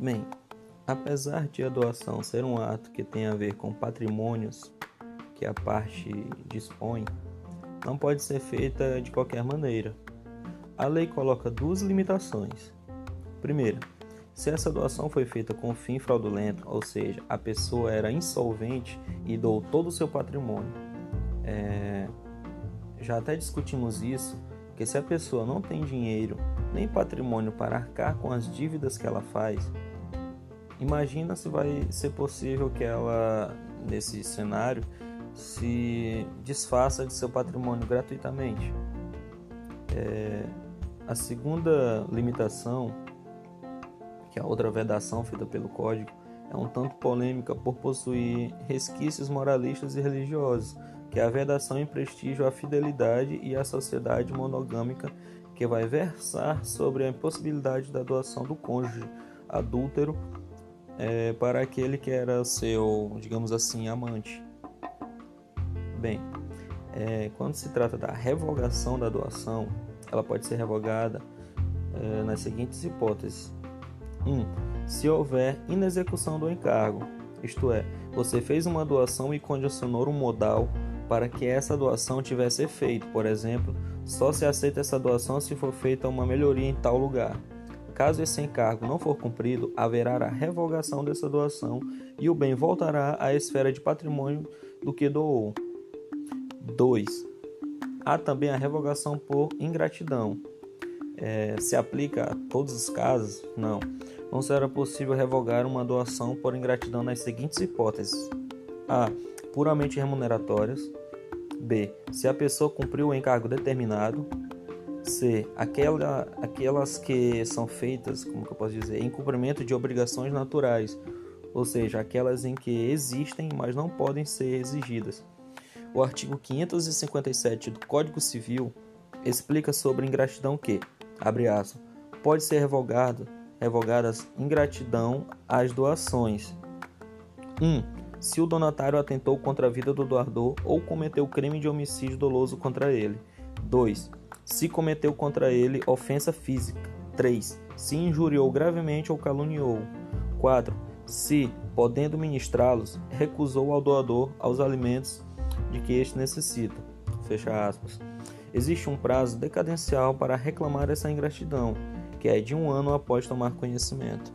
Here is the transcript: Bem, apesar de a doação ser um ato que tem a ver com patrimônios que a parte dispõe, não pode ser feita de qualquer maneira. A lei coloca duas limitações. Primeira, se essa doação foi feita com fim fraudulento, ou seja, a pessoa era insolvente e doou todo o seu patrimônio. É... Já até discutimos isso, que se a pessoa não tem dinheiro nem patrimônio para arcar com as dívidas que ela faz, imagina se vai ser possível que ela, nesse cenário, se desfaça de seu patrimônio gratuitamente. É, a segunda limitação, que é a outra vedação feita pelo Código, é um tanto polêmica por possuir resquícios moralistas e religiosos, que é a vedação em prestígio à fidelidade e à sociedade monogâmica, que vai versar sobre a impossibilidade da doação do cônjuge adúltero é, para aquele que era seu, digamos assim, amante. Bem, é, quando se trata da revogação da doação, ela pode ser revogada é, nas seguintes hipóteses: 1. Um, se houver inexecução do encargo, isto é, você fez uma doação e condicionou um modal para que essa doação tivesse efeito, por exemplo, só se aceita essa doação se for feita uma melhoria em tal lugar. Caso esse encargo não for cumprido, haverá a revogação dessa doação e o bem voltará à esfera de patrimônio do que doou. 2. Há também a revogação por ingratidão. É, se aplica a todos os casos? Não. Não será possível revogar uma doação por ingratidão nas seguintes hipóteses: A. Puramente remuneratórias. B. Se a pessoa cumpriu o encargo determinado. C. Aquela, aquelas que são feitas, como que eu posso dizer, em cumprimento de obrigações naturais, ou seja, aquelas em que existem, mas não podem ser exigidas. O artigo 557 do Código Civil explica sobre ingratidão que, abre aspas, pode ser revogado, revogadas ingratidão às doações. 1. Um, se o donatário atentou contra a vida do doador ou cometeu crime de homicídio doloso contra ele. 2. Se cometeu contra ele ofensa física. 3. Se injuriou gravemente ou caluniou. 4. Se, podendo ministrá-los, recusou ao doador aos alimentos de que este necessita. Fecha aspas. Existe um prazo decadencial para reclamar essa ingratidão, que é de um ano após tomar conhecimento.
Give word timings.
Bem, 0.00 0.24
apesar 0.86 1.48
de 1.48 1.64
a 1.64 1.68
doação 1.68 2.22
ser 2.22 2.44
um 2.44 2.56
ato 2.56 2.92
que 2.92 3.02
tem 3.02 3.26
a 3.26 3.34
ver 3.34 3.54
com 3.54 3.72
patrimônios 3.72 4.72
que 5.34 5.44
a 5.44 5.52
parte 5.52 6.12
dispõe, 6.46 7.04
não 7.84 7.98
pode 7.98 8.22
ser 8.22 8.38
feita 8.38 9.00
de 9.02 9.10
qualquer 9.10 9.42
maneira. 9.42 9.96
A 10.76 10.86
lei 10.86 11.08
coloca 11.08 11.50
duas 11.50 11.82
limitações. 11.82 12.72
Primeira, 13.42 13.80
se 14.32 14.50
essa 14.50 14.70
doação 14.70 15.10
foi 15.10 15.24
feita 15.24 15.52
com 15.52 15.74
fim 15.74 15.98
fraudulento, 15.98 16.62
ou 16.64 16.80
seja, 16.80 17.20
a 17.28 17.36
pessoa 17.36 17.92
era 17.92 18.12
insolvente 18.12 19.00
e 19.26 19.36
doou 19.36 19.60
todo 19.60 19.88
o 19.88 19.92
seu 19.92 20.06
patrimônio. 20.06 20.72
É... 21.42 22.08
Já 23.00 23.18
até 23.18 23.34
discutimos 23.34 24.00
isso, 24.00 24.40
que 24.76 24.86
se 24.86 24.96
a 24.96 25.02
pessoa 25.02 25.44
não 25.44 25.60
tem 25.60 25.80
dinheiro 25.80 26.36
nem 26.72 26.86
patrimônio 26.86 27.50
para 27.50 27.76
arcar 27.76 28.16
com 28.18 28.32
as 28.32 28.52
dívidas 28.54 28.96
que 28.96 29.06
ela 29.06 29.20
faz, 29.20 29.70
imagina 30.80 31.34
se 31.36 31.48
vai 31.48 31.86
ser 31.90 32.10
possível 32.10 32.70
que 32.70 32.84
ela, 32.84 33.54
nesse 33.88 34.22
cenário, 34.22 34.82
se 35.34 36.26
desfaça 36.44 37.06
de 37.06 37.12
seu 37.12 37.28
patrimônio 37.28 37.86
gratuitamente. 37.86 38.72
É, 39.94 40.44
a 41.06 41.14
segunda 41.14 42.04
limitação, 42.10 42.94
que 44.30 44.38
é 44.38 44.42
a 44.42 44.46
outra 44.46 44.70
vedação 44.70 45.24
feita 45.24 45.46
pelo 45.46 45.68
Código, 45.68 46.10
é 46.50 46.56
um 46.56 46.66
tanto 46.66 46.94
polêmica 46.96 47.54
por 47.54 47.74
possuir 47.74 48.54
resquícios 48.66 49.28
moralistas 49.28 49.96
e 49.96 50.00
religiosos, 50.00 50.76
que 51.10 51.20
é 51.20 51.24
a 51.24 51.30
vedação 51.30 51.78
em 51.78 51.86
prestígio 51.86 52.46
à 52.46 52.50
fidelidade 52.50 53.38
e 53.42 53.54
à 53.54 53.64
sociedade 53.64 54.32
monogâmica, 54.32 55.10
que 55.54 55.66
vai 55.66 55.86
versar 55.86 56.64
sobre 56.64 57.04
a 57.04 57.08
impossibilidade 57.08 57.90
da 57.90 58.02
doação 58.02 58.44
do 58.44 58.54
cônjuge 58.54 59.08
adúltero 59.48 60.16
é, 60.98 61.32
para 61.32 61.60
aquele 61.60 61.96
que 61.96 62.10
era 62.10 62.44
seu, 62.44 63.16
digamos 63.20 63.52
assim, 63.52 63.88
amante. 63.88 64.42
Bem, 65.98 66.20
é, 66.92 67.30
quando 67.38 67.54
se 67.54 67.68
trata 67.68 67.96
da 67.96 68.12
revogação 68.12 68.98
da 68.98 69.08
doação, 69.08 69.68
ela 70.10 70.24
pode 70.24 70.44
ser 70.44 70.56
revogada 70.56 71.22
é, 71.94 72.22
nas 72.24 72.40
seguintes 72.40 72.82
hipóteses: 72.82 73.54
1. 74.26 74.32
Um, 74.32 74.46
se 74.86 75.08
houver 75.08 75.60
inexecução 75.68 76.38
do 76.38 76.50
encargo, 76.50 77.06
isto 77.42 77.70
é, 77.70 77.84
você 78.12 78.40
fez 78.40 78.66
uma 78.66 78.84
doação 78.84 79.32
e 79.32 79.38
condicionou 79.38 80.08
um 80.08 80.12
modal 80.12 80.68
para 81.08 81.28
que 81.28 81.46
essa 81.46 81.76
doação 81.76 82.22
tivesse 82.22 82.62
efeito, 82.62 83.06
por 83.08 83.24
exemplo, 83.24 83.74
só 84.04 84.32
se 84.32 84.44
aceita 84.44 84.80
essa 84.80 84.98
doação 84.98 85.40
se 85.40 85.54
for 85.54 85.72
feita 85.72 86.08
uma 86.08 86.26
melhoria 86.26 86.68
em 86.68 86.74
tal 86.74 86.98
lugar. 86.98 87.38
Caso 87.98 88.22
esse 88.22 88.40
encargo 88.40 88.86
não 88.86 88.96
for 88.96 89.16
cumprido, 89.16 89.72
haverá 89.76 90.18
a 90.18 90.28
revogação 90.28 91.04
dessa 91.04 91.28
doação 91.28 91.80
e 92.16 92.30
o 92.30 92.34
bem 92.34 92.54
voltará 92.54 93.16
à 93.18 93.34
esfera 93.34 93.72
de 93.72 93.80
patrimônio 93.80 94.48
do 94.80 94.92
que 94.92 95.08
doou. 95.08 95.52
2. 96.76 97.04
Há 98.04 98.16
também 98.16 98.50
a 98.50 98.56
revogação 98.56 99.18
por 99.18 99.48
ingratidão. 99.58 100.38
É, 101.16 101.56
se 101.58 101.74
aplica 101.74 102.22
a 102.22 102.36
todos 102.48 102.72
os 102.72 102.88
casos? 102.88 103.44
Não. 103.56 103.80
Não 104.30 104.42
será 104.42 104.68
possível 104.68 105.14
revogar 105.14 105.66
uma 105.66 105.84
doação 105.84 106.36
por 106.36 106.54
ingratidão 106.54 107.02
nas 107.02 107.18
seguintes 107.18 107.58
hipóteses: 107.58 108.30
A. 108.88 109.10
Puramente 109.52 109.96
remuneratórias. 109.98 110.80
B. 111.58 111.92
Se 112.12 112.28
a 112.28 112.32
pessoa 112.32 112.70
cumpriu 112.70 113.08
o 113.08 113.14
encargo 113.14 113.48
determinado. 113.48 114.24
C. 115.02 115.46
Aquela, 115.56 116.28
aquelas 116.42 116.98
que 116.98 117.44
são 117.44 117.66
feitas, 117.66 118.24
como 118.24 118.44
que 118.44 118.52
eu 118.52 118.56
posso 118.56 118.74
dizer, 118.74 119.02
em 119.02 119.10
cumprimento 119.10 119.64
de 119.64 119.74
obrigações 119.74 120.32
naturais, 120.32 120.98
ou 121.54 121.64
seja, 121.64 122.00
aquelas 122.00 122.44
em 122.44 122.54
que 122.54 122.90
existem, 122.90 123.48
mas 123.56 123.74
não 123.74 123.88
podem 123.88 124.24
ser 124.24 124.60
exigidas. 124.60 125.24
O 125.94 126.02
artigo 126.02 126.38
557 126.38 127.70
do 127.70 127.86
Código 127.86 128.20
Civil 128.20 128.72
explica 129.24 129.72
sobre 129.72 130.06
ingratidão 130.06 130.56
que, 130.56 130.80
abre 131.18 131.48
aspas, 131.48 131.80
pode 132.22 132.44
ser 132.44 132.58
revogado, 132.58 133.26
revogadas 133.60 134.26
ingratidão 134.38 135.26
às 135.48 135.72
doações. 135.72 136.54
1. 137.60 137.64
Um, 137.64 137.82
se 138.20 138.40
o 138.40 138.46
donatário 138.46 138.98
atentou 138.98 139.38
contra 139.38 139.66
a 139.66 139.70
vida 139.70 139.94
do 139.94 140.04
doador 140.04 140.54
ou 140.64 140.80
cometeu 140.80 141.26
crime 141.26 141.58
de 141.58 141.68
homicídio 141.68 142.16
doloso 142.16 142.56
contra 142.56 142.92
ele. 142.92 143.18
2. 143.68 144.10
Se 144.44 144.68
cometeu 144.68 145.12
contra 145.12 145.52
ele 145.52 145.82
ofensa 145.86 146.32
física. 146.32 146.80
3. 147.16 147.60
Se 147.76 147.96
injuriou 147.96 148.50
gravemente 148.50 149.12
ou 149.12 149.18
caluniou. 149.18 149.80
4. 150.38 150.74
Se, 151.04 151.52
podendo 151.74 152.16
ministrá-los, 152.16 152.98
recusou 153.10 153.72
ao 153.72 153.80
doador 153.80 154.30
aos 154.38 154.58
alimentos 154.58 155.24
de 155.70 155.80
que 155.80 155.92
este 155.92 156.16
necessita. 156.16 156.76
Fecha 157.24 157.66
aspas. 157.66 158.00
Existe 158.54 158.88
um 158.88 158.96
prazo 158.96 159.38
decadencial 159.38 160.14
para 160.14 160.34
reclamar 160.34 160.88
essa 160.90 161.10
ingratidão, 161.10 161.74
que 162.18 162.28
é 162.28 162.40
de 162.40 162.54
um 162.54 162.70
ano 162.70 162.94
após 162.94 163.26
tomar 163.26 163.52
conhecimento. 163.52 164.32